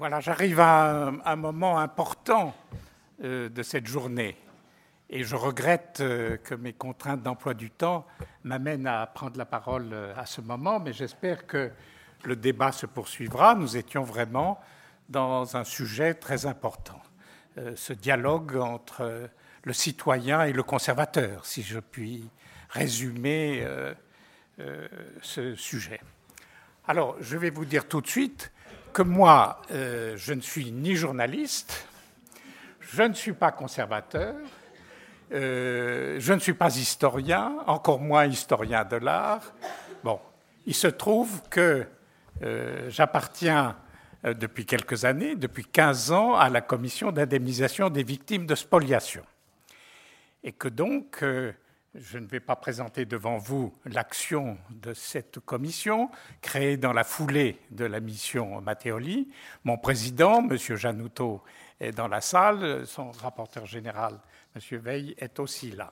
Voilà, 0.00 0.18
j'arrive 0.20 0.60
à 0.60 1.12
un, 1.26 1.36
moment 1.36 1.78
important 1.78 2.56
euh, 3.22 3.50
de 3.50 3.62
cette 3.62 3.86
journée 3.86 4.34
et 5.10 5.24
je 5.24 5.36
regrette 5.36 5.98
euh, 6.00 6.38
que 6.38 6.54
mes 6.54 6.72
contraintes 6.72 7.22
d'emploi 7.22 7.52
du 7.52 7.70
temps 7.70 8.06
m'amènent 8.42 8.86
à 8.86 9.06
prendre 9.06 9.36
la 9.36 9.44
parole 9.44 9.90
euh, 9.92 10.14
à 10.16 10.24
ce 10.24 10.40
moment, 10.40 10.80
mais 10.80 10.94
j'espère 10.94 11.46
que 11.46 11.70
le 12.24 12.34
débat 12.34 12.72
se 12.72 12.86
poursuivra. 12.86 13.54
Nous 13.54 13.76
étions 13.76 14.02
vraiment 14.02 14.58
dans 15.10 15.58
un 15.58 15.64
sujet 15.64 16.14
très 16.14 16.46
important, 16.46 17.02
ce 17.74 17.92
dialogue 17.92 18.56
entre 18.56 19.28
le 19.64 19.72
citoyen 19.74 20.44
et 20.44 20.54
le 20.54 20.62
conservateur, 20.62 21.44
si 21.44 21.62
je 21.62 21.78
puis 21.78 22.30
résumer 22.70 23.66
ce 25.20 25.54
sujet. 25.56 26.00
Alors, 26.86 27.16
je 27.20 27.36
vais 27.36 27.50
vous 27.50 27.66
dire 27.66 27.86
tout 27.86 28.00
de 28.00 28.06
suite 28.06 28.50
que 28.92 29.02
moi, 29.02 29.62
euh, 29.70 30.16
je 30.16 30.32
ne 30.32 30.40
suis 30.40 30.72
ni 30.72 30.94
journaliste, 30.94 31.86
je 32.80 33.02
ne 33.02 33.14
suis 33.14 33.32
pas 33.32 33.52
conservateur, 33.52 34.34
euh, 35.32 36.16
je 36.18 36.32
ne 36.32 36.40
suis 36.40 36.54
pas 36.54 36.76
historien, 36.76 37.58
encore 37.66 38.00
moins 38.00 38.26
historien 38.26 38.84
de 38.84 38.96
l'art. 38.96 39.52
Bon, 40.02 40.18
il 40.66 40.74
se 40.74 40.88
trouve 40.88 41.42
que 41.48 41.86
euh, 42.42 42.90
j'appartiens 42.90 43.76
depuis 44.24 44.66
quelques 44.66 45.06
années, 45.06 45.34
depuis 45.34 45.64
15 45.64 46.12
ans, 46.12 46.34
à 46.34 46.50
la 46.50 46.60
commission 46.60 47.10
d'indemnisation 47.10 47.88
des 47.88 48.02
victimes 48.02 48.44
de 48.44 48.54
spoliation. 48.54 49.22
Et 50.44 50.52
que 50.52 50.68
donc, 50.68 51.24
je 51.94 52.18
ne 52.18 52.26
vais 52.26 52.40
pas 52.40 52.56
présenter 52.56 53.04
devant 53.04 53.38
vous 53.38 53.72
l'action 53.84 54.58
de 54.70 54.94
cette 54.94 55.40
commission 55.40 56.08
créée 56.40 56.76
dans 56.76 56.92
la 56.92 57.02
foulée 57.02 57.58
de 57.70 57.84
la 57.84 57.98
mission 58.00 58.60
Matteoli. 58.60 59.28
Mon 59.64 59.76
président, 59.76 60.38
M. 60.38 60.56
Janouto, 60.56 61.42
est 61.80 61.92
dans 61.92 62.06
la 62.06 62.20
salle. 62.20 62.86
Son 62.86 63.10
rapporteur 63.10 63.66
général, 63.66 64.20
M. 64.54 64.78
Veil, 64.78 65.14
est 65.18 65.40
aussi 65.40 65.72
là. 65.72 65.90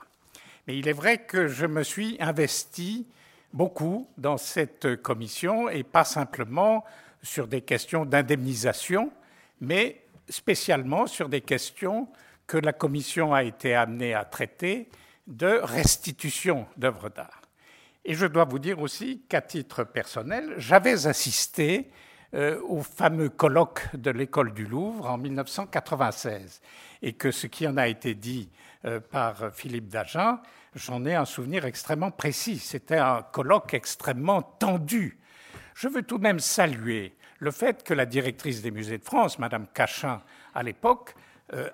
Mais 0.66 0.78
il 0.78 0.86
est 0.86 0.92
vrai 0.92 1.18
que 1.24 1.48
je 1.48 1.66
me 1.66 1.82
suis 1.82 2.16
investi 2.20 3.06
beaucoup 3.52 4.08
dans 4.16 4.36
cette 4.36 5.02
commission 5.02 5.68
et 5.68 5.82
pas 5.82 6.04
simplement 6.04 6.84
sur 7.22 7.48
des 7.48 7.62
questions 7.62 8.04
d'indemnisation, 8.04 9.10
mais 9.60 10.04
spécialement 10.28 11.08
sur 11.08 11.28
des 11.28 11.40
questions 11.40 12.06
que 12.46 12.58
la 12.58 12.72
commission 12.72 13.34
a 13.34 13.42
été 13.42 13.74
amenée 13.74 14.14
à 14.14 14.24
traiter 14.24 14.88
de 15.28 15.60
restitution 15.62 16.66
d'œuvres 16.76 17.10
d'art. 17.10 17.42
Et 18.04 18.14
je 18.14 18.26
dois 18.26 18.44
vous 18.44 18.58
dire 18.58 18.80
aussi 18.80 19.22
qu'à 19.28 19.42
titre 19.42 19.84
personnel, 19.84 20.54
j'avais 20.56 21.06
assisté 21.06 21.90
euh, 22.34 22.60
au 22.62 22.82
fameux 22.82 23.28
colloque 23.28 23.94
de 23.94 24.10
l'école 24.10 24.54
du 24.54 24.66
Louvre 24.66 25.10
en 25.10 25.18
1996 25.18 26.60
et 27.02 27.12
que 27.12 27.30
ce 27.30 27.46
qui 27.46 27.68
en 27.68 27.76
a 27.76 27.86
été 27.86 28.14
dit 28.14 28.48
euh, 28.84 29.00
par 29.00 29.52
Philippe 29.54 29.88
Dagen, 29.88 30.38
j'en 30.74 31.04
ai 31.04 31.14
un 31.14 31.26
souvenir 31.26 31.66
extrêmement 31.66 32.10
précis. 32.10 32.58
C'était 32.58 32.98
un 32.98 33.22
colloque 33.22 33.74
extrêmement 33.74 34.42
tendu. 34.42 35.18
Je 35.74 35.88
veux 35.88 36.02
tout 36.02 36.18
de 36.18 36.22
même 36.22 36.40
saluer 36.40 37.14
le 37.38 37.50
fait 37.50 37.84
que 37.84 37.94
la 37.94 38.06
directrice 38.06 38.62
des 38.62 38.70
musées 38.70 38.98
de 38.98 39.04
France, 39.04 39.38
Madame 39.38 39.66
Cachin, 39.72 40.22
à 40.54 40.62
l'époque, 40.62 41.14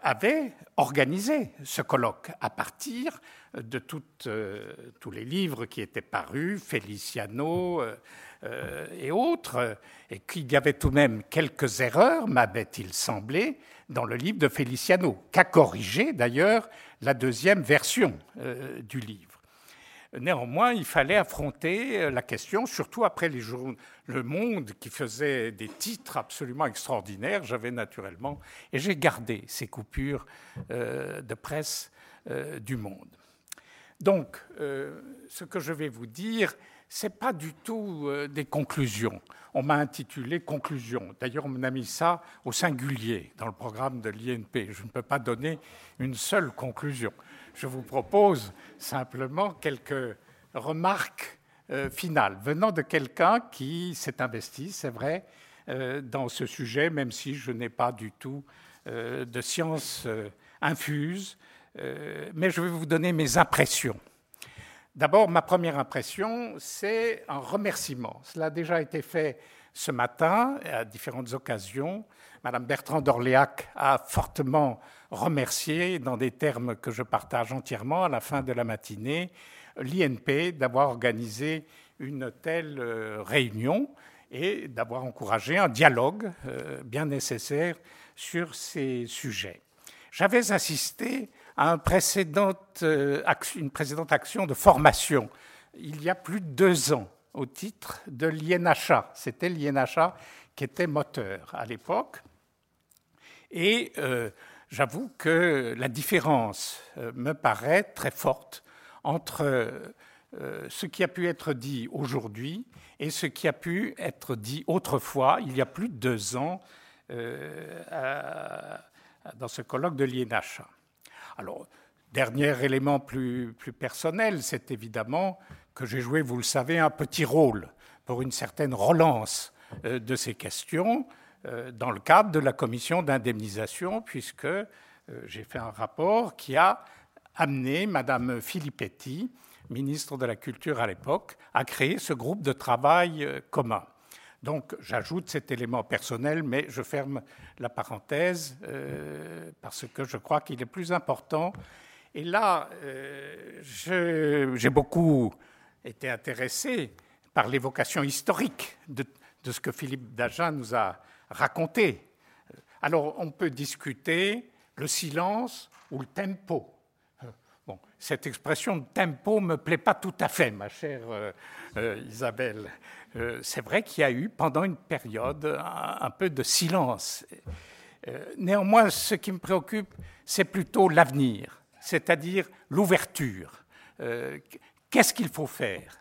avait 0.02 0.52
organisé 0.76 1.50
ce 1.64 1.82
colloque 1.82 2.30
à 2.40 2.50
partir 2.50 3.20
de 3.56 3.82
euh, 4.26 4.72
tous 5.00 5.10
les 5.10 5.24
livres 5.24 5.66
qui 5.66 5.80
étaient 5.80 6.02
parus, 6.02 6.62
Feliciano 6.62 7.82
euh, 7.82 8.86
et 8.98 9.10
autres, 9.10 9.76
et 10.10 10.20
qu'il 10.20 10.50
y 10.50 10.56
avait 10.56 10.74
tout 10.74 10.90
de 10.90 10.94
même 10.94 11.22
quelques 11.30 11.80
erreurs, 11.80 12.28
m'avait-il 12.28 12.92
semblé, 12.92 13.58
dans 13.88 14.04
le 14.04 14.16
livre 14.16 14.38
de 14.38 14.48
Feliciano, 14.48 15.18
qu'a 15.30 15.44
corrigé 15.44 16.12
d'ailleurs 16.12 16.68
la 17.00 17.14
deuxième 17.14 17.62
version 17.62 18.18
du 18.82 19.00
livre. 19.00 19.40
Néanmoins, 20.20 20.72
il 20.72 20.84
fallait 20.84 21.16
affronter 21.16 22.00
euh, 22.02 22.10
la 22.10 22.22
question, 22.22 22.66
surtout 22.66 23.04
après 23.04 23.28
les 23.28 23.42
Le 24.06 24.22
Monde 24.22 24.72
qui 24.78 24.88
faisait 24.88 25.50
des 25.50 25.68
titres 25.68 26.16
absolument 26.16 26.66
extraordinaires. 26.66 27.42
J'avais 27.42 27.70
naturellement, 27.70 28.38
et 28.72 28.78
j'ai 28.78 28.96
gardé 28.96 29.44
ces 29.48 29.66
coupures 29.66 30.26
euh, 30.70 31.20
de 31.20 31.34
presse 31.34 31.90
euh, 32.30 32.60
du 32.60 32.76
Monde. 32.76 33.16
Donc, 34.00 34.38
ce 34.58 35.44
que 35.44 35.60
je 35.60 35.72
vais 35.72 35.88
vous 35.88 36.06
dire, 36.06 36.54
ce 36.88 37.06
n'est 37.06 37.12
pas 37.12 37.32
du 37.32 37.54
tout 37.54 38.10
des 38.28 38.44
conclusions. 38.44 39.22
On 39.54 39.62
m'a 39.62 39.76
intitulé 39.76 40.40
Conclusions. 40.40 41.14
D'ailleurs, 41.20 41.44
on 41.46 41.62
a 41.62 41.70
mis 41.70 41.86
ça 41.86 42.20
au 42.44 42.52
singulier 42.52 43.32
dans 43.38 43.46
le 43.46 43.52
programme 43.52 44.00
de 44.00 44.10
l'INP. 44.10 44.72
Je 44.72 44.82
ne 44.82 44.88
peux 44.88 45.00
pas 45.00 45.20
donner 45.20 45.58
une 46.00 46.14
seule 46.14 46.50
conclusion 46.50 47.12
je 47.54 47.66
vous 47.66 47.82
propose 47.82 48.52
simplement 48.78 49.50
quelques 49.50 50.16
remarques 50.54 51.38
euh, 51.70 51.88
finales 51.88 52.36
venant 52.42 52.72
de 52.72 52.82
quelqu'un 52.82 53.40
qui 53.40 53.94
s'est 53.94 54.20
investi, 54.20 54.70
c'est 54.70 54.90
vrai, 54.90 55.24
euh, 55.68 56.02
dans 56.02 56.28
ce 56.28 56.46
sujet, 56.46 56.90
même 56.90 57.10
si 57.10 57.34
je 57.34 57.52
n'ai 57.52 57.70
pas 57.70 57.92
du 57.92 58.12
tout 58.12 58.44
euh, 58.86 59.24
de 59.24 59.40
science 59.40 60.06
infuse, 60.60 61.38
mais 62.34 62.50
je 62.50 62.60
vais 62.60 62.68
vous 62.68 62.86
donner 62.86 63.12
mes 63.12 63.36
impressions. 63.36 63.98
D'abord, 64.94 65.28
ma 65.28 65.42
première 65.42 65.76
impression, 65.76 66.54
c'est 66.58 67.24
un 67.28 67.38
remerciement. 67.38 68.20
Cela 68.22 68.46
a 68.46 68.50
déjà 68.50 68.80
été 68.80 69.02
fait 69.02 69.40
ce 69.72 69.90
matin 69.90 70.60
à 70.64 70.84
différentes 70.84 71.32
occasions. 71.32 72.04
Madame 72.44 72.64
Bertrand 72.64 73.00
d'Orléac 73.00 73.68
a 73.74 73.98
fortement 73.98 74.78
remercié, 75.20 75.98
dans 75.98 76.16
des 76.16 76.30
termes 76.30 76.76
que 76.76 76.90
je 76.90 77.02
partage 77.02 77.52
entièrement, 77.52 78.04
à 78.04 78.08
la 78.08 78.20
fin 78.20 78.42
de 78.42 78.52
la 78.52 78.64
matinée, 78.64 79.30
l'INP 79.76 80.52
d'avoir 80.52 80.88
organisé 80.88 81.64
une 81.98 82.32
telle 82.42 82.78
euh, 82.78 83.22
réunion 83.22 83.88
et 84.30 84.68
d'avoir 84.68 85.04
encouragé 85.04 85.58
un 85.58 85.68
dialogue 85.68 86.30
euh, 86.46 86.82
bien 86.84 87.06
nécessaire 87.06 87.76
sur 88.16 88.54
ces 88.54 89.06
sujets. 89.06 89.60
J'avais 90.10 90.52
assisté 90.52 91.30
à 91.56 91.74
euh, 91.74 93.34
une 93.56 93.70
précédente 93.70 94.12
action 94.12 94.46
de 94.46 94.54
formation 94.54 95.28
il 95.76 96.02
y 96.02 96.10
a 96.10 96.14
plus 96.14 96.40
de 96.40 96.46
deux 96.46 96.92
ans 96.92 97.08
au 97.32 97.46
titre 97.46 98.00
de 98.06 98.28
l'INHA. 98.28 99.10
C'était 99.14 99.48
l'INHA 99.48 100.16
qui 100.54 100.64
était 100.64 100.86
moteur 100.86 101.52
à 101.52 101.64
l'époque. 101.64 102.22
Et 103.50 103.92
j'avoue 104.74 105.10
que 105.18 105.74
la 105.78 105.88
différence 105.88 106.80
euh, 106.98 107.12
me 107.14 107.32
paraît 107.32 107.84
très 107.84 108.10
forte 108.10 108.64
entre 109.04 109.42
euh, 109.44 110.66
ce 110.68 110.86
qui 110.86 111.04
a 111.04 111.08
pu 111.08 111.28
être 111.28 111.52
dit 111.52 111.88
aujourd'hui 111.92 112.66
et 112.98 113.10
ce 113.10 113.26
qui 113.26 113.46
a 113.46 113.52
pu 113.52 113.94
être 113.98 114.34
dit 114.34 114.64
autrefois, 114.66 115.38
il 115.42 115.56
y 115.56 115.60
a 115.60 115.66
plus 115.66 115.88
de 115.88 115.94
deux 115.94 116.36
ans, 116.36 116.60
dans 119.36 119.46
ce 119.46 119.62
colloque 119.62 119.94
de 119.94 120.04
l'INHA. 120.04 120.66
Alors, 121.36 121.66
dernier 122.12 122.64
élément 122.64 122.98
plus, 122.98 123.52
plus 123.52 123.72
personnel, 123.72 124.42
c'est 124.42 124.70
évidemment 124.70 125.38
que 125.74 125.86
j'ai 125.86 126.00
joué, 126.00 126.22
vous 126.22 126.36
le 126.36 126.42
savez, 126.42 126.78
un 126.78 126.90
petit 126.90 127.24
rôle 127.24 127.68
pour 128.04 128.22
une 128.22 128.32
certaine 128.32 128.74
relance 128.74 129.52
euh, 129.84 129.98
de 129.98 130.16
ces 130.16 130.34
questions 130.34 131.06
euh, 131.08 131.23
dans 131.72 131.90
le 131.90 132.00
cadre 132.00 132.30
de 132.30 132.38
la 132.38 132.52
commission 132.52 133.02
d'indemnisation, 133.02 134.02
puisque 134.02 134.44
euh, 134.44 134.64
j'ai 135.26 135.44
fait 135.44 135.58
un 135.58 135.70
rapport 135.70 136.36
qui 136.36 136.56
a 136.56 136.84
amené 137.36 137.86
Madame 137.86 138.40
Filippetti, 138.40 139.30
ministre 139.70 140.16
de 140.16 140.26
la 140.26 140.36
Culture 140.36 140.80
à 140.80 140.86
l'époque, 140.86 141.36
à 141.52 141.64
créer 141.64 141.98
ce 141.98 142.12
groupe 142.12 142.42
de 142.42 142.52
travail 142.52 143.26
commun. 143.50 143.84
Donc 144.42 144.76
j'ajoute 144.80 145.28
cet 145.30 145.50
élément 145.50 145.82
personnel, 145.82 146.42
mais 146.42 146.66
je 146.68 146.82
ferme 146.82 147.22
la 147.58 147.70
parenthèse 147.70 148.58
parce 149.62 149.86
que 149.92 150.04
je 150.04 150.18
crois 150.18 150.42
qu'il 150.42 150.60
est 150.60 150.66
plus 150.66 150.92
important. 150.92 151.54
Et 152.14 152.24
là, 152.24 152.68
j'ai 153.62 154.70
beaucoup 154.70 155.34
était 155.84 156.08
intéressé 156.08 156.92
par 157.32 157.48
l'évocation 157.48 158.02
historique 158.02 158.78
de, 158.88 159.04
ce 159.44 159.60
que 159.60 159.72
Philippe 159.72 160.14
Dagen 160.14 160.56
nous 160.56 160.74
a 160.74 160.96
raconté. 161.30 162.10
Alors 162.82 163.14
on 163.18 163.30
peut 163.30 163.50
discuter 163.50 164.50
le 164.76 164.86
silence 164.86 165.70
ou 165.90 166.00
le 166.00 166.06
tempo. 166.06 166.70
Bon, 167.66 167.78
cette 167.98 168.26
expression 168.26 168.76
de 168.76 168.84
tempo 168.92 169.40
ne 169.40 169.46
me 169.46 169.56
plaît 169.56 169.78
pas 169.78 169.94
tout 169.94 170.12
à 170.20 170.28
fait, 170.28 170.50
ma 170.50 170.68
chère 170.68 171.00
euh, 171.08 171.32
euh, 171.78 172.02
Isabelle. 172.06 172.70
Euh, 173.16 173.40
c'est 173.42 173.64
vrai 173.64 173.82
qu'il 173.82 174.02
y 174.02 174.04
a 174.04 174.10
eu 174.10 174.28
pendant 174.28 174.64
une 174.64 174.76
période 174.76 175.58
un, 175.58 176.10
peu 176.10 176.28
de 176.28 176.42
silence. 176.42 177.24
néanmoins, 178.36 178.90
ce 178.90 179.14
qui 179.14 179.32
me 179.32 179.38
préoccupe, 179.38 179.94
c'est 180.26 180.44
plutôt 180.44 180.90
l'avenir, 180.90 181.62
c'est-à-dire 181.80 182.50
l'ouverture. 182.68 183.64
Qu'est-ce 184.90 185.14
qu'il 185.14 185.28
faut 185.28 185.46
faire? 185.46 185.96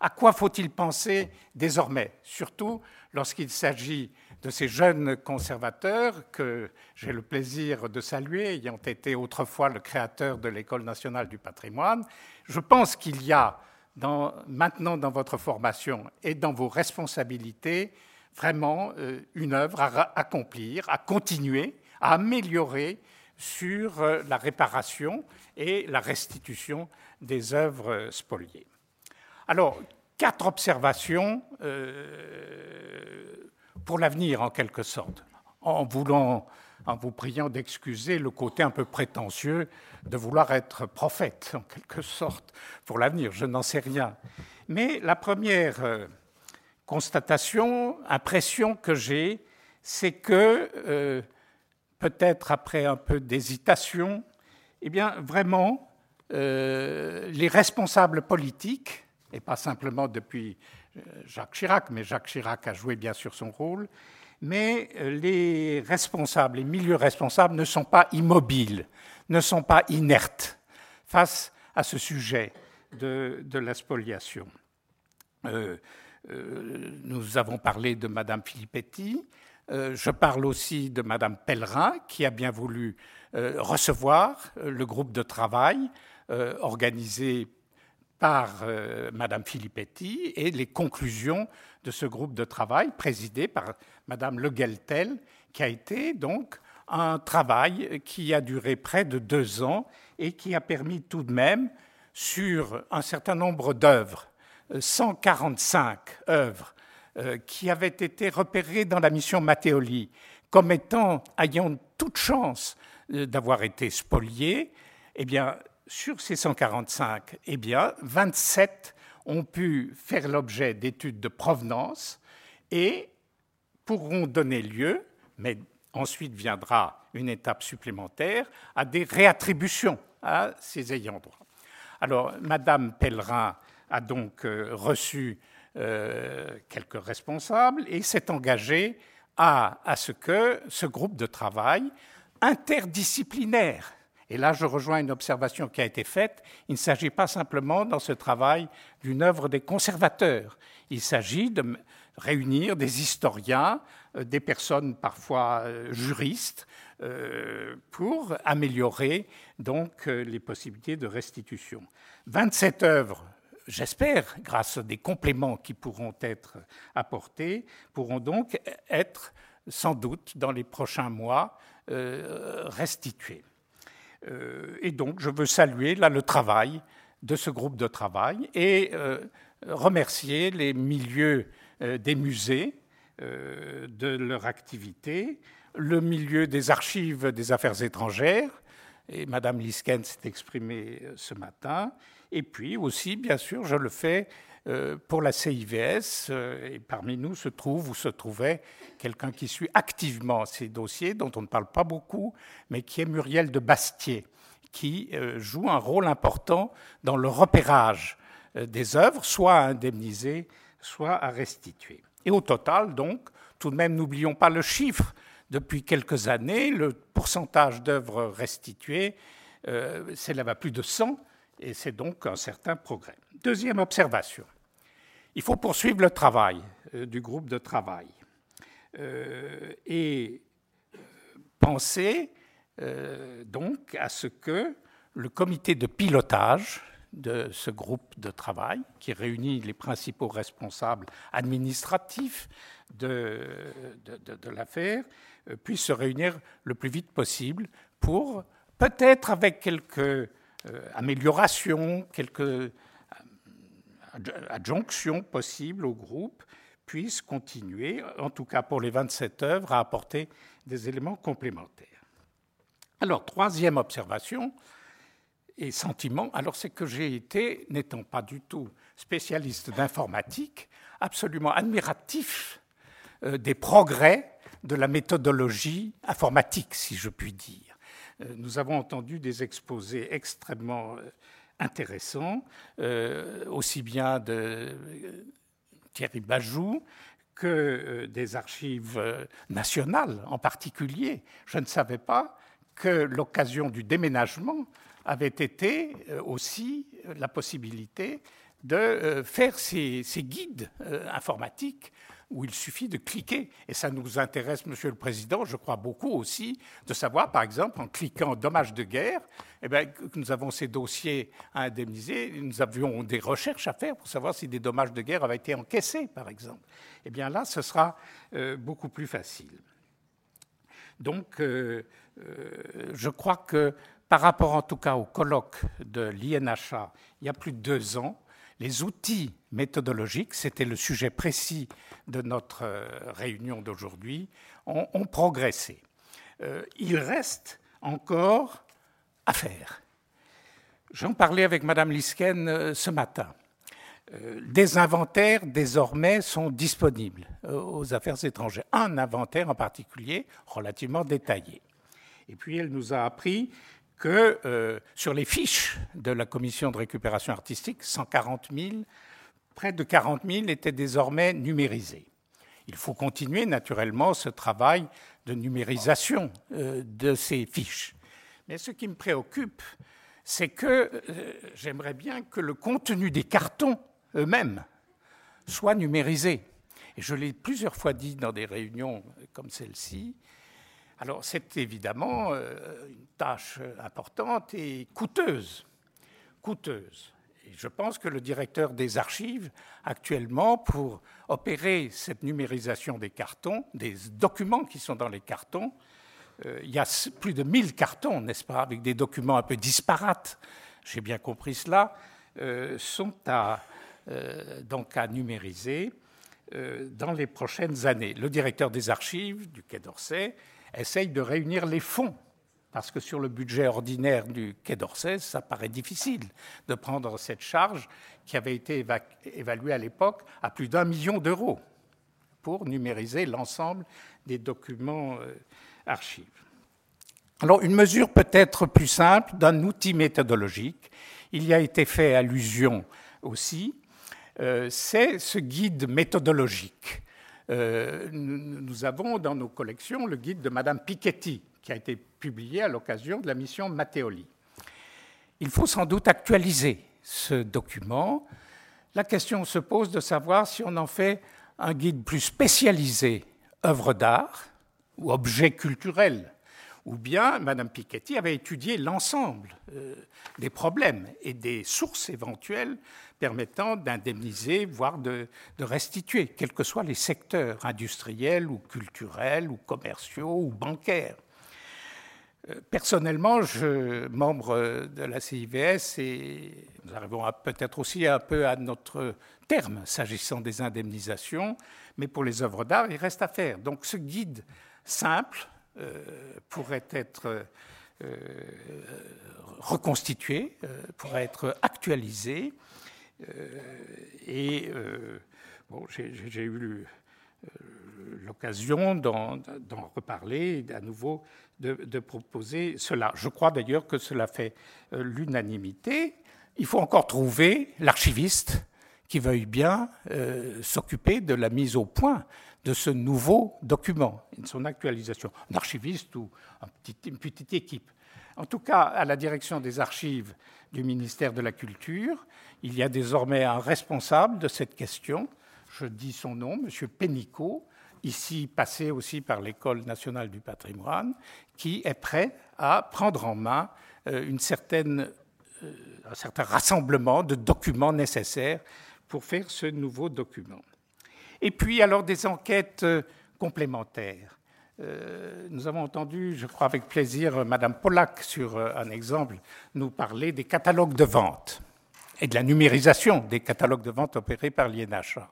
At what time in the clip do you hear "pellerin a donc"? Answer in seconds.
132.98-134.46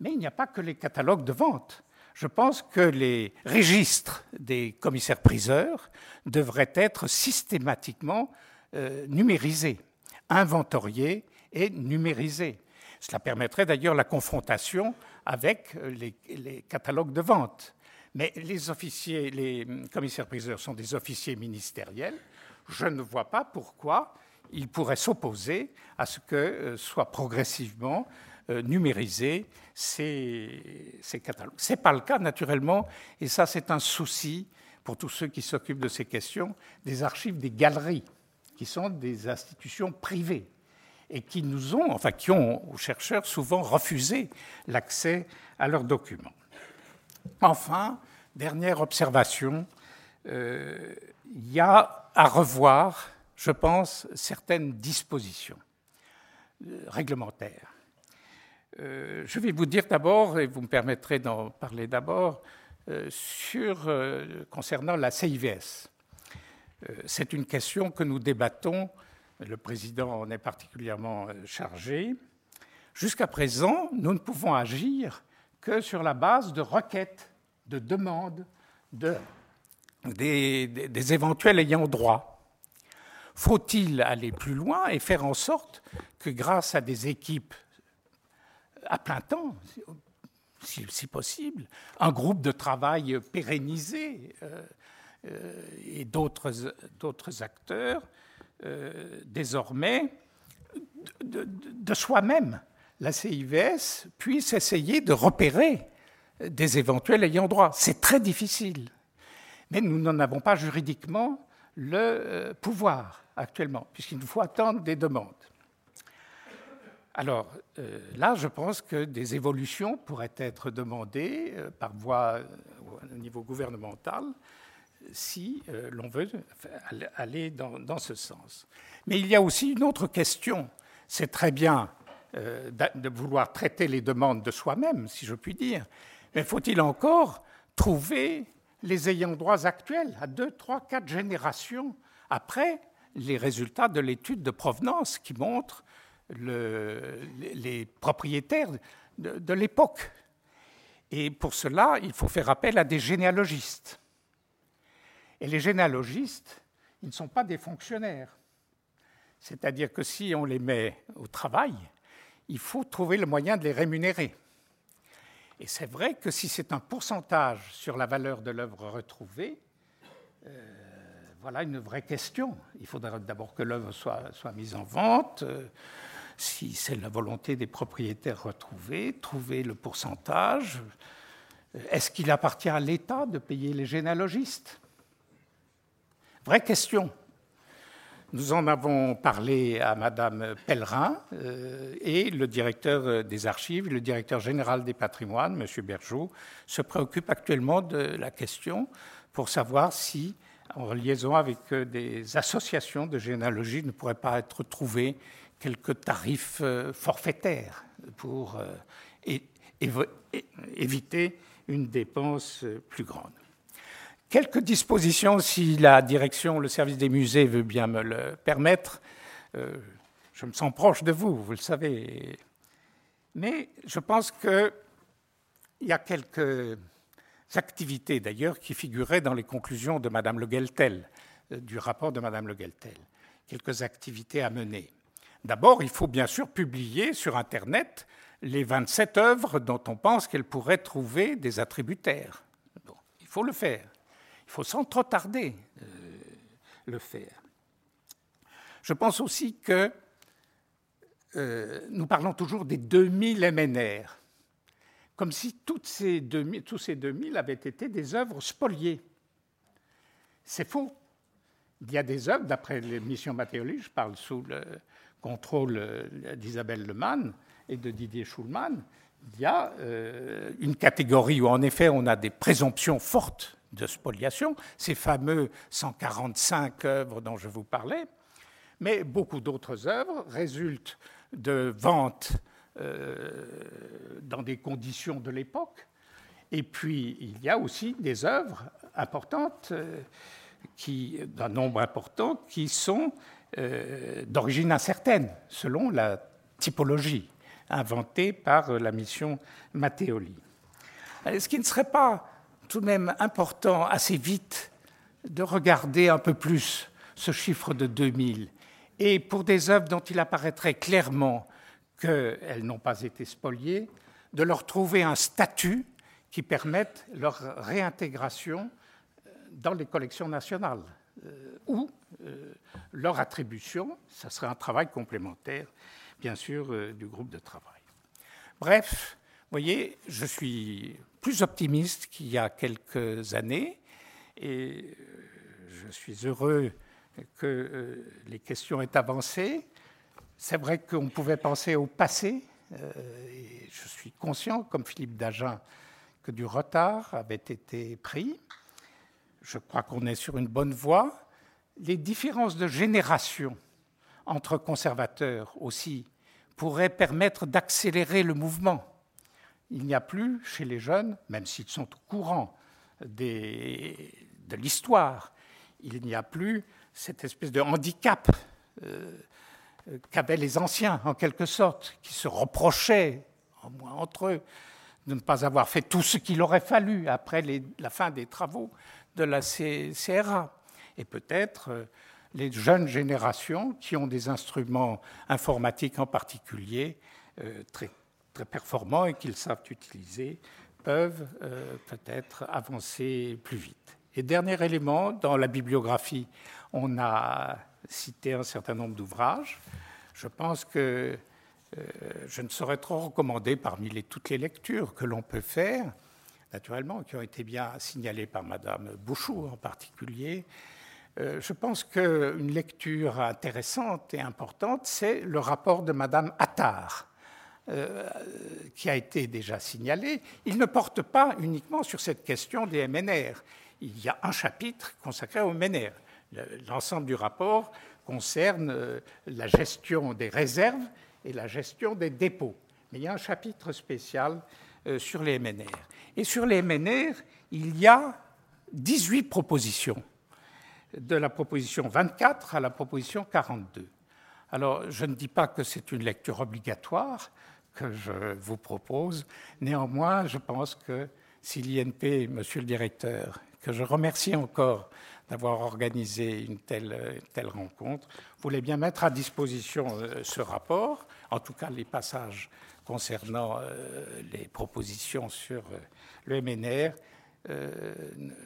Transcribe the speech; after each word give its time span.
Mais 0.00 0.10
il 0.12 0.18
n'y 0.18 0.26
a 0.26 0.30
pas 0.30 0.46
que 0.46 0.62
les 0.62 0.74
catalogues 0.74 1.24
de 1.24 1.32
vente. 1.32 1.84
Je 2.14 2.26
pense 2.26 2.62
que 2.62 2.80
les 2.80 3.32
registres 3.44 4.24
des 4.38 4.72
commissaires-priseurs 4.80 5.90
devraient 6.26 6.72
être 6.74 7.06
systématiquement 7.06 8.32
euh, 8.74 9.06
numérisés, 9.06 9.78
inventoriés 10.28 11.24
et 11.52 11.70
numérisés. 11.70 12.58
Cela 13.00 13.20
permettrait 13.20 13.66
d'ailleurs 13.66 13.94
la 13.94 14.04
confrontation 14.04 14.94
avec 15.28 15.74
les, 15.74 16.16
les, 16.28 16.62
catalogues 16.62 17.12
de 17.12 17.20
vente. 17.20 17.74
Mais 18.14 18.32
les 18.34 18.58
les 19.30 19.66
commissaires-priseurs 19.92 20.58
sont 20.58 20.72
des 20.72 20.94
officiers 20.94 21.36
ministériels. 21.36 22.18
Je 22.68 22.86
ne 22.86 23.02
vois 23.02 23.30
pas 23.30 23.44
pourquoi 23.44 24.14
il 24.52 24.68
pourrait 24.68 24.96
s'opposer 24.96 25.70
à 25.98 26.06
ce 26.06 26.18
que 26.20 26.34
euh, 26.34 26.76
soient 26.78 27.10
progressivement 27.10 28.08
euh, 28.48 28.62
numérisés 28.62 29.46
ces, 29.74 31.00
catalogues. 31.22 31.52
Ce 31.58 31.74
n'est 31.74 31.76
pas 31.76 31.92
le 31.92 32.00
cas, 32.00 32.18
naturellement, 32.18 32.88
et 33.20 33.28
ça, 33.28 33.44
c'est 33.44 33.70
un 33.70 33.78
souci 33.78 34.48
pour 34.82 34.96
tous 34.96 35.10
ceux 35.10 35.28
qui 35.28 35.42
s'occupent 35.42 35.80
de 35.80 35.88
ces 35.88 36.06
questions, 36.06 36.54
des 36.84 37.02
archives 37.02 37.36
des 37.36 37.50
galeries, 37.50 38.04
qui 38.56 38.64
sont 38.64 38.88
des 38.88 39.28
institutions 39.28 39.92
privées. 39.92 40.48
Et 41.10 41.22
qui 41.22 41.42
nous 41.42 41.74
ont, 41.74 41.90
enfin 41.90 42.12
qui 42.12 42.30
ont 42.30 42.70
aux 42.72 42.76
chercheurs 42.76 43.26
souvent 43.26 43.62
refusé 43.62 44.28
l'accès 44.66 45.26
à 45.58 45.68
leurs 45.68 45.84
documents. 45.84 46.32
Enfin, 47.40 47.98
dernière 48.34 48.80
observation, 48.80 49.66
euh, 50.26 50.94
il 51.26 51.52
y 51.52 51.60
a 51.60 52.10
à 52.14 52.28
revoir, 52.28 53.10
je 53.36 53.50
pense, 53.50 54.06
certaines 54.14 54.72
dispositions 54.72 55.58
euh, 56.66 56.84
réglementaires. 56.88 57.72
Euh, 58.80 59.24
je 59.26 59.40
vais 59.40 59.52
vous 59.52 59.66
dire 59.66 59.84
d'abord, 59.88 60.38
et 60.38 60.46
vous 60.46 60.62
me 60.62 60.68
permettrez 60.68 61.18
d'en 61.18 61.50
parler 61.50 61.86
d'abord, 61.86 62.42
concernant 64.48 64.96
la 64.96 65.10
CIVS. 65.10 65.90
C'est 67.04 67.34
une 67.34 67.44
question 67.44 67.90
que 67.90 68.02
nous 68.02 68.18
débattons, 68.18 68.88
le 69.40 69.56
président 69.56 70.20
en 70.20 70.30
est 70.30 70.38
particulièrement 70.38 71.28
chargé. 71.44 72.14
Jusqu'à 72.94 73.26
présent, 73.26 73.88
nous 73.92 74.12
ne 74.12 74.18
pouvons 74.18 74.54
agir 74.54 75.22
que 75.60 75.80
sur 75.80 76.02
la 76.02 76.14
base 76.14 76.52
de 76.52 76.60
requêtes, 76.60 77.30
de 77.66 77.78
demandes 77.78 78.46
de, 78.92 79.16
des, 80.04 81.12
éventuels 81.12 81.58
ayants 81.58 81.86
droit. 81.86 82.42
Faut-il 83.34 84.02
aller 84.02 84.32
plus 84.32 84.54
loin 84.54 84.88
et 84.88 84.98
faire 84.98 85.24
en 85.24 85.34
sorte 85.34 85.82
que 86.18 86.30
grâce 86.30 86.74
à 86.74 86.80
des 86.80 87.06
équipes 87.08 87.54
à 88.86 88.98
plein 88.98 89.20
temps, 89.20 89.54
si, 90.60 91.06
possible, 91.06 91.66
un 92.00 92.10
groupe 92.10 92.40
de 92.40 92.50
travail 92.50 93.20
pérennisé 93.32 94.34
euh, 94.42 94.62
euh, 95.26 95.68
et 95.84 96.04
d'autres 96.04 97.42
acteurs, 97.42 98.02
euh, 98.64 99.20
désormais, 99.24 100.12
de 101.22 101.94
soi-même, 101.94 102.60
la 103.00 103.12
CIVS 103.12 104.08
puisse 104.18 104.52
essayer 104.52 105.00
de 105.00 105.12
repérer 105.12 105.88
des 106.40 106.78
éventuels 106.78 107.22
ayants 107.24 107.46
droit. 107.46 107.70
C'est 107.72 108.00
très 108.00 108.20
difficile. 108.20 108.88
Mais 109.70 109.80
nous 109.80 109.98
n'en 109.98 110.18
avons 110.18 110.40
pas 110.40 110.56
juridiquement 110.56 111.46
le 111.76 111.96
euh, 111.98 112.54
pouvoir 112.54 113.22
actuellement, 113.36 113.86
puisqu'il 113.92 114.18
nous 114.18 114.26
faut 114.26 114.40
attendre 114.40 114.80
des 114.80 114.96
demandes. 114.96 115.28
Alors 117.14 117.48
euh, 117.78 118.00
là, 118.16 118.34
je 118.34 118.48
pense 118.48 118.82
que 118.82 119.04
des 119.04 119.36
évolutions 119.36 119.96
pourraient 119.96 120.34
être 120.36 120.70
demandées 120.70 121.54
par 121.78 121.92
voie 121.94 122.40
au 123.12 123.14
niveau 123.14 123.42
gouvernemental 123.42 124.24
si 125.12 125.62
l'on 125.90 126.08
veut 126.08 126.30
aller 127.16 127.50
dans, 127.50 127.98
ce 127.98 128.14
sens. 128.14 128.66
Mais 129.06 129.18
il 129.18 129.26
y 129.26 129.34
a 129.34 129.42
aussi 129.42 129.72
une 129.72 129.82
autre 129.82 130.06
question. 130.06 130.68
C'est 131.06 131.28
très 131.28 131.50
bien 131.50 131.90
euh, 132.36 132.70
de 132.94 133.08
vouloir 133.08 133.52
traiter 133.52 133.88
les 133.88 134.00
demandes 134.00 134.42
de 134.42 134.50
soi-même, 134.50 135.08
si 135.08 135.24
je 135.24 135.34
puis 135.34 135.54
dire. 135.54 135.86
Mais 136.34 136.44
faut-il 136.44 136.80
encore 136.80 137.42
trouver 137.74 138.44
les 138.82 139.08
ayants 139.08 139.34
droits 139.34 139.66
actuels, 139.66 140.16
à 140.20 140.26
deux, 140.26 140.50
trois, 140.50 140.80
quatre 140.80 141.08
générations 141.08 141.96
après 142.28 142.80
les 143.14 143.38
résultats 143.38 143.88
de 143.88 144.00
l'étude 144.00 144.42
de 144.42 144.50
provenance 144.50 145.18
qui 145.18 145.32
montrent 145.34 145.82
les 146.28 147.86
propriétaires 148.00 148.70
de 149.16 149.54
l'époque? 149.54 150.10
Et 151.10 151.30
pour 151.30 151.54
cela, 151.54 151.98
il 152.02 152.12
faut 152.12 152.28
faire 152.28 152.50
appel 152.50 152.76
à 152.76 152.84
des 152.84 152.98
généalogistes. 152.98 154.00
Et 155.40 155.46
les 155.46 155.60
généalogistes, 155.60 156.60
ils 157.02 157.06
ne 157.06 157.12
sont 157.12 157.28
pas 157.28 157.44
des 157.44 157.58
fonctionnaires. 157.58 158.36
C'est-à-dire 159.38 159.92
que 159.92 160.02
si 160.02 160.34
on 160.34 160.44
les 160.44 160.58
met 160.58 161.04
au 161.14 161.26
travail, 161.26 161.74
il 162.48 162.58
faut 162.58 162.84
trouver 162.84 163.16
le 163.16 163.26
moyen 163.26 163.56
de 163.56 163.64
les 163.64 163.72
rémunérer. 163.72 164.34
Et 165.60 165.66
c'est 165.66 165.90
vrai 165.90 166.14
que 166.14 166.30
si 166.30 166.48
c'est 166.48 166.72
un 166.72 166.80
pourcentage 166.80 167.72
sur 167.72 167.96
la 167.96 168.06
valeur 168.06 168.42
de 168.42 168.50
l'œuvre 168.50 168.90
retrouvée, 168.90 169.58
euh, 170.46 170.78
voilà 171.40 171.62
une 171.62 171.78
vraie 171.78 172.02
question. 172.02 172.56
Il 172.80 172.86
faudra 172.86 173.18
d'abord 173.18 173.54
que 173.54 173.62
l'œuvre 173.62 173.92
soit, 173.92 174.52
mise 174.54 174.74
en 174.74 174.84
vente, 174.84 175.42
euh, 175.42 175.68
si 176.36 176.74
c'est 176.74 176.94
la 176.96 177.08
volonté 177.08 177.56
des 177.56 177.66
propriétaires 177.66 178.42
retrouvés, 178.42 179.18
trouver 179.20 179.62
le 179.62 179.74
pourcentage. 179.74 180.80
Est-ce 181.90 182.10
qu'il 182.10 182.30
appartient 182.30 182.68
à 182.68 182.80
l'État 182.80 183.26
de 183.26 183.38
payer 183.38 183.72
les 183.72 183.86
généalogistes? 183.86 184.80
Vraie 186.48 186.62
question. 186.62 187.10
Nous 188.32 188.54
en 188.54 188.66
avons 188.68 189.14
parlé 189.14 189.80
à 189.80 189.94
Madame 189.94 190.54
Pellerin 190.66 191.20
euh, 191.34 191.94
et 192.00 192.30
le 192.30 192.46
directeur 192.46 193.22
des 193.22 193.46
archives, 193.46 193.90
le 193.90 194.00
directeur 194.00 194.40
général 194.40 194.82
des 194.82 194.94
patrimoines, 194.94 195.54
Monsieur 195.56 195.82
Bergeau, 195.82 196.30
se 196.66 196.80
préoccupe 196.80 197.28
actuellement 197.28 197.82
de 197.82 197.98
la 197.98 198.30
question 198.30 198.88
pour 199.34 199.50
savoir 199.50 199.92
si, 199.92 200.36
en 200.74 200.94
liaison 200.94 201.34
avec 201.34 201.58
euh, 201.72 201.84
des 201.84 202.38
associations 202.38 203.04
de 203.06 203.18
généalogie, 203.18 203.82
ne 203.82 203.90
pourrait 203.90 204.14
pas 204.14 204.38
être 204.38 204.62
trouvé 204.62 205.18
quelques 205.58 206.00
tarifs 206.00 206.62
euh, 206.62 206.94
forfaitaires 206.94 207.84
pour 208.16 208.58
éviter 210.76 211.38
une 211.68 211.88
dépense 211.88 212.64
plus 212.88 213.04
grande. 213.04 213.32
Quelques 214.28 214.58
dispositions, 214.58 215.38
si 215.38 215.78
la 215.78 216.02
direction, 216.02 216.60
le 216.60 216.68
service 216.68 216.98
des 216.98 217.08
musées 217.08 217.46
veut 217.46 217.62
bien 217.62 217.86
me 217.86 218.02
le 218.02 218.36
permettre. 218.36 219.00
Euh, 219.56 219.78
je 220.34 220.44
me 220.44 220.52
sens 220.52 220.70
proche 220.74 221.02
de 221.02 221.12
vous, 221.12 221.34
vous 221.34 221.52
le 221.52 221.56
savez. 221.56 222.36
Mais 223.34 223.70
je 223.86 223.98
pense 224.00 224.30
qu'il 224.30 224.70
y 225.80 225.92
a 225.92 225.98
quelques 225.98 226.78
activités, 227.54 228.20
d'ailleurs, 228.20 228.60
qui 228.60 228.74
figuraient 228.74 229.22
dans 229.22 229.32
les 229.32 229.44
conclusions 229.44 229.98
de 229.98 230.10
Mme 230.10 230.40
Le 230.40 230.46
Gueltel, 230.46 231.08
euh, 231.52 231.56
du 231.56 231.78
rapport 231.78 232.12
de 232.12 232.20
Mme 232.20 232.48
Le 232.48 232.54
Gueltel. 232.54 232.98
Quelques 233.46 233.80
activités 233.80 234.42
à 234.42 234.50
mener. 234.50 234.90
D'abord, 235.42 235.82
il 235.82 235.88
faut 235.88 236.06
bien 236.06 236.26
sûr 236.26 236.50
publier 236.50 237.14
sur 237.14 237.38
Internet 237.38 238.06
les 238.42 238.62
27 238.62 239.16
œuvres 239.16 239.58
dont 239.58 239.82
on 239.88 239.96
pense 239.96 240.28
qu'elles 240.28 240.44
pourraient 240.44 240.76
trouver 240.76 241.34
des 241.34 241.60
attributaires. 241.60 242.42
il 243.22 243.26
faut 243.26 243.42
le 243.42 243.52
faire. 243.52 243.88
Il 244.48 244.50
faut 244.50 244.64
sans 244.64 244.82
trop 244.82 245.02
tarder 245.02 245.54
euh, 245.82 245.84
le 246.86 246.98
faire. 246.98 247.42
Je 248.80 248.94
pense 248.94 249.20
aussi 249.20 249.58
que 249.58 249.92
euh, 251.36 251.86
nous 251.90 252.06
parlons 252.06 252.32
toujours 252.32 252.64
des 252.64 252.78
2000 252.78 253.40
MNR, 253.52 254.18
comme 255.16 255.32
si 255.32 255.58
toutes 255.66 255.86
ces 255.86 256.22
2000, 256.22 256.62
tous 256.62 256.78
ces 256.78 256.96
2000 256.96 257.36
avaient 257.36 257.52
été 257.52 257.90
des 257.90 258.14
œuvres 258.14 258.40
spoliées. 258.40 259.02
C'est 260.44 260.66
faux. 260.66 260.96
Il 261.82 261.92
y 261.92 261.98
a 261.98 262.02
des 262.02 262.30
œuvres, 262.30 262.46
d'après 262.46 262.80
les 262.80 263.00
missions 263.00 263.34
Mathéoli, 263.34 263.80
je 263.80 263.90
parle 263.90 264.16
sous 264.16 264.42
le 264.44 264.62
contrôle 265.20 265.76
euh, 265.76 266.36
d'Isabelle 266.36 266.86
Lemann 266.86 267.34
et 267.68 267.76
de 267.76 267.90
Didier 267.90 268.24
Schulman, 268.24 268.82
il 269.34 269.40
y 269.40 269.44
a 269.44 269.74
une 270.60 270.76
catégorie 270.76 271.40
où 271.40 271.48
en 271.48 271.60
effet 271.60 271.88
on 271.88 272.06
a 272.06 272.14
des 272.14 272.30
présomptions 272.30 273.00
fortes 273.00 273.57
de 273.72 273.86
spoliation, 273.86 274.56
ces 274.76 274.94
fameux 274.94 275.50
145 275.70 276.84
œuvres 276.84 277.20
dont 277.20 277.36
je 277.36 277.48
vous 277.48 277.64
parlais, 277.64 278.06
mais 278.80 279.04
beaucoup 279.04 279.40
d'autres 279.40 279.88
œuvres 279.88 280.24
résultent 280.28 280.98
de 281.32 281.74
ventes 281.76 282.32
euh, 282.80 283.44
dans 284.22 284.42
des 284.42 284.58
conditions 284.58 285.20
de 285.20 285.30
l'époque. 285.30 285.86
Et 286.52 286.62
puis, 286.62 287.16
il 287.20 287.42
y 287.42 287.48
a 287.48 287.58
aussi 287.58 287.94
des 287.98 288.24
œuvres 288.24 288.64
importantes, 288.94 289.72
euh, 289.72 290.00
d'un 291.26 291.48
nombre 291.48 291.80
important, 291.80 292.36
qui 292.48 292.68
sont 292.68 293.12
euh, 293.58 294.24
d'origine 294.26 294.72
incertaine, 294.72 295.30
selon 295.48 295.90
la 295.90 296.22
typologie 296.58 297.28
inventée 297.70 298.32
par 298.32 298.72
la 298.72 298.92
mission 298.92 299.38
Matteoli. 299.74 300.34
Ce 301.26 301.48
qui 301.48 301.58
ne 301.58 301.64
serait 301.64 301.90
pas 301.90 302.37
tout 302.68 302.80
de 302.80 302.86
même 302.86 303.14
important 303.18 303.86
assez 303.86 304.16
vite 304.16 304.70
de 305.28 305.42
regarder 305.42 306.08
un 306.08 306.18
peu 306.18 306.34
plus 306.34 306.90
ce 307.14 307.32
chiffre 307.32 307.74
de 307.74 307.86
2000. 307.86 308.48
Et 308.98 309.18
pour 309.18 309.44
des 309.44 309.70
œuvres 309.70 309.88
dont 309.88 310.00
il 310.00 310.18
apparaîtrait 310.18 310.74
clairement 310.74 311.48
qu'elles 312.00 312.62
n'ont 312.62 312.78
pas 312.78 313.02
été 313.02 313.24
spoliées, 313.24 313.88
de 314.32 314.42
leur 314.42 314.66
trouver 314.66 315.02
un 315.02 315.14
statut 315.14 315.86
qui 316.30 316.42
permette 316.42 317.06
leur 317.14 317.38
réintégration 317.56 318.70
euh, 319.26 319.30
dans 319.52 319.72
les 319.72 319.86
collections 319.86 320.28
nationales 320.28 320.82
euh, 321.24 321.58
ou 321.66 321.90
euh, 322.22 322.52
leur 322.92 323.18
attribution. 323.18 323.98
Ce 324.08 324.28
serait 324.28 324.46
un 324.46 324.54
travail 324.54 324.90
complémentaire, 324.90 325.66
bien 326.20 326.34
sûr, 326.34 326.94
du 326.94 327.06
groupe 327.06 327.30
de 327.30 327.38
travail. 327.38 327.80
Bref, 328.60 329.16
vous 329.16 329.50
voyez, 329.50 329.96
je 330.06 330.26
suis 330.26 330.96
plus 331.28 331.42
optimiste 331.42 332.06
qu'il 332.06 332.28
y 332.28 332.38
a 332.38 332.48
quelques 332.48 333.34
années 333.34 333.78
et 334.34 334.96
euh, 334.98 335.66
je 335.68 335.90
suis 335.90 336.14
heureux 336.24 336.72
que 337.36 337.44
euh, 337.46 338.22
les 338.28 338.38
questions 338.38 338.80
aient 338.80 338.96
avancé. 338.96 339.66
C'est 340.38 340.56
vrai 340.56 340.78
qu'on 340.78 341.10
pouvait 341.10 341.36
penser 341.36 341.74
au 341.74 341.84
passé. 341.84 342.42
et 342.72 343.68
je 343.70 343.88
suis 343.88 344.12
conscient, 344.12 344.62
comme 344.62 344.86
Philippe 344.86 345.18
Dagen, 345.18 345.58
que 346.22 346.30
du 346.30 346.46
retard 346.46 347.12
avait 347.12 347.34
été 347.34 347.96
pris. 347.96 348.40
Je 349.42 349.58
crois 349.58 349.82
qu'on 349.82 350.06
est 350.06 350.14
sur 350.14 350.38
une 350.38 350.48
bonne 350.48 350.72
voie. 350.72 351.28
Les 351.76 351.98
différences 351.98 352.56
de 352.56 352.68
génération 352.68 353.54
entre 354.24 354.56
conservateurs 354.56 355.52
aussi 355.60 356.06
pourraient 356.56 356.88
permettre 356.88 357.44
d'accélérer 357.44 358.22
le 358.22 358.32
mouvement. 358.32 358.97
Il 359.70 359.84
n'y 359.84 359.94
a 359.94 360.00
plus 360.00 360.42
chez 360.44 360.64
les 360.64 360.78
jeunes, 360.78 361.16
même 361.28 361.46
s'ils 361.46 361.68
sont 361.68 361.82
au 361.82 361.98
courant 362.08 362.56
de 363.04 364.56
l'histoire, 364.56 365.32
il 365.80 366.02
n'y 366.02 366.14
a 366.14 366.22
plus 366.22 366.64
cette 366.92 367.22
espèce 367.24 367.52
de 367.52 367.60
handicap 367.60 368.28
euh, 368.84 369.18
qu'avaient 370.10 370.36
les 370.36 370.58
anciens, 370.58 371.00
en 371.04 371.14
quelque 371.14 371.46
sorte, 371.46 371.96
qui 372.02 372.12
se 372.12 372.28
reprochaient, 372.28 373.24
au 373.62 373.70
moins 373.70 373.92
entre 373.92 374.26
eux, 374.28 374.42
de 375.06 375.14
ne 375.14 375.20
pas 375.20 375.44
avoir 375.44 375.68
fait 375.68 375.82
tout 375.82 376.02
ce 376.02 376.18
qu'il 376.18 376.42
aurait 376.42 376.60
fallu 376.60 377.08
après 377.08 377.42
la 377.78 377.90
fin 377.90 378.10
des 378.10 378.26
travaux 378.26 378.70
de 379.16 379.24
la 379.24 379.40
CRA. 379.40 380.54
Et 380.98 381.04
peut-être 381.04 381.70
euh, 381.70 381.84
les 382.34 382.52
jeunes 382.52 382.86
générations 382.86 383.72
qui 383.74 383.96
ont 383.96 384.06
des 384.06 384.28
instruments 384.28 385.00
informatiques 385.28 385.98
en 385.98 386.06
particulier 386.06 386.98
euh, 387.40 387.62
très, 387.72 387.90
très 388.38 388.44
performants 388.44 389.06
et 389.06 389.14
qu'ils 389.14 389.34
savent 389.34 389.62
utiliser 389.68 390.38
peuvent 390.84 391.26
euh, 391.42 391.74
peut-être 391.88 392.44
avancer 392.48 393.36
plus 393.42 393.56
vite. 393.56 393.98
Et 394.14 394.22
dernier 394.22 394.62
élément, 394.64 395.10
dans 395.12 395.36
la 395.36 395.48
bibliographie, 395.48 396.28
on 396.72 396.98
a 396.98 397.58
cité 397.88 398.34
un 398.34 398.44
certain 398.44 398.74
nombre 398.74 398.94
d'ouvrages. 398.94 399.60
Je 400.14 400.28
pense 400.28 400.64
que 400.64 401.18
euh, 401.76 401.82
je 402.28 402.42
ne 402.42 402.48
saurais 402.48 402.76
trop 402.76 403.00
recommander 403.00 403.56
parmi 403.56 403.90
toutes 404.04 404.30
les 404.30 404.38
lectures 404.38 404.94
que 404.94 405.04
l'on 405.04 405.22
peut 405.22 405.40
faire, 405.40 405.92
naturellement, 406.52 407.02
qui 407.02 407.16
ont 407.16 407.22
été 407.22 407.42
bien 407.42 407.72
signalées 407.78 408.26
par 408.26 408.44
Madame 408.44 408.94
Bouchou 409.04 409.48
en 409.52 409.56
particulier. 409.56 410.46
Euh, 411.18 411.40
je 411.40 411.52
pense 411.52 411.82
qu'une 411.82 412.52
lecture 412.52 413.20
intéressante 413.20 414.14
et 414.14 414.20
importante, 414.20 414.82
c'est 414.86 415.22
le 415.22 415.40
rapport 415.40 415.82
de 415.82 415.90
Madame 415.90 416.32
Attard, 416.38 417.07
euh, 417.68 418.08
qui 418.74 418.88
a 418.88 418.96
été 418.96 419.26
déjà 419.26 419.58
signalé. 419.60 420.20
Il 420.46 420.58
ne 420.58 420.66
porte 420.66 421.02
pas 421.02 421.36
uniquement 421.38 421.82
sur 421.82 422.00
cette 422.00 422.24
question 422.24 422.66
des 422.66 422.86
MNR. 422.88 423.42
Il 423.80 423.98
y 424.02 424.08
a 424.08 424.18
un 424.22 424.32
chapitre 424.32 424.94
consacré 425.02 425.40
aux 425.40 425.52
MNR. 425.52 425.92
L'ensemble 426.68 427.06
du 427.06 427.14
rapport 427.14 427.72
concerne 428.04 429.00
la 429.26 429.46
gestion 429.46 430.14
des 430.14 430.28
réserves 430.28 430.84
et 431.24 431.32
la 431.32 431.46
gestion 431.46 431.94
des 431.94 432.10
dépôts. 432.10 432.56
Mais 432.90 432.98
il 432.98 433.02
y 433.02 433.08
a 433.08 433.12
un 433.12 433.18
chapitre 433.18 433.72
spécial 433.72 434.40
euh, 434.86 434.98
sur 434.98 435.22
les 435.22 435.38
MNR. 435.38 435.66
Et 436.16 436.24
sur 436.24 436.46
les 436.46 436.62
MNR, 436.62 437.14
il 437.50 437.78
y 437.78 437.86
a 437.86 438.18
18 438.72 439.24
propositions, 439.24 440.02
de 440.96 441.16
la 441.16 441.28
proposition 441.28 441.88
24 441.88 442.54
à 442.54 442.60
la 442.60 442.70
proposition 442.70 443.24
42. 443.24 443.88
Alors, 444.50 444.90
je 444.90 445.04
ne 445.04 445.14
dis 445.14 445.28
pas 445.28 445.48
que 445.48 445.62
c'est 445.62 445.92
une 445.92 446.02
lecture 446.02 446.40
obligatoire 446.40 447.30
que 447.78 447.92
je 447.92 448.34
vous 448.40 448.56
propose. 448.56 449.24
Néanmoins, 449.60 450.26
je 450.26 450.38
pense 450.38 450.74
que 450.74 451.08
si 451.40 451.62
l'INP, 451.62 452.28
monsieur 452.28 452.60
le 452.60 452.66
directeur, 452.66 453.40
que 453.62 453.72
je 453.72 453.84
remercie 453.84 454.34
encore 454.34 454.90
d'avoir 455.28 455.60
organisé 455.60 456.42
une 456.44 456.58
telle, 456.58 457.22
telle, 457.32 457.46
rencontre, 457.46 458.08
voulait 458.40 458.60
bien 458.60 458.76
mettre 458.76 459.04
à 459.04 459.10
disposition 459.10 459.86
euh, 460.00 460.22
ce 460.24 460.40
rapport, 460.40 461.06
en 461.30 461.38
tout 461.38 461.52
cas 461.52 461.70
les 461.70 461.84
passages 461.84 462.48
concernant 462.84 463.58
euh, 463.60 464.22
les 464.32 464.48
propositions 464.48 465.28
sur 465.28 465.62
euh, 465.72 465.78
le 466.24 466.40
MNR, 466.40 466.92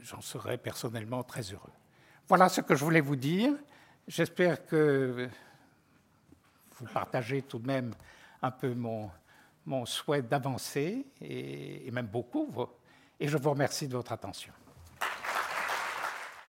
j'en 0.04 0.20
serais 0.20 0.58
personnellement 0.58 1.24
très 1.24 1.42
heureux. 1.42 1.72
Voilà 2.28 2.48
ce 2.48 2.60
que 2.60 2.76
je 2.76 2.84
voulais 2.84 3.00
vous 3.00 3.16
dire. 3.16 3.52
J'espère 4.06 4.64
que 4.64 5.28
vous 6.76 6.86
partagez 6.92 7.42
tout 7.42 7.58
de 7.58 7.66
même 7.66 7.94
un 8.42 8.50
peu 8.52 8.74
mon, 8.74 9.10
mon 9.66 9.86
souhait 9.86 10.22
d'avancer, 10.22 11.06
et, 11.20 11.90
même 11.90 12.06
beaucoup, 12.06 12.48
et 13.20 13.28
je 13.28 13.36
vous 13.36 13.50
remercie 13.50 13.88
de 13.88 13.92
votre 13.92 14.12
attention. 14.12 14.52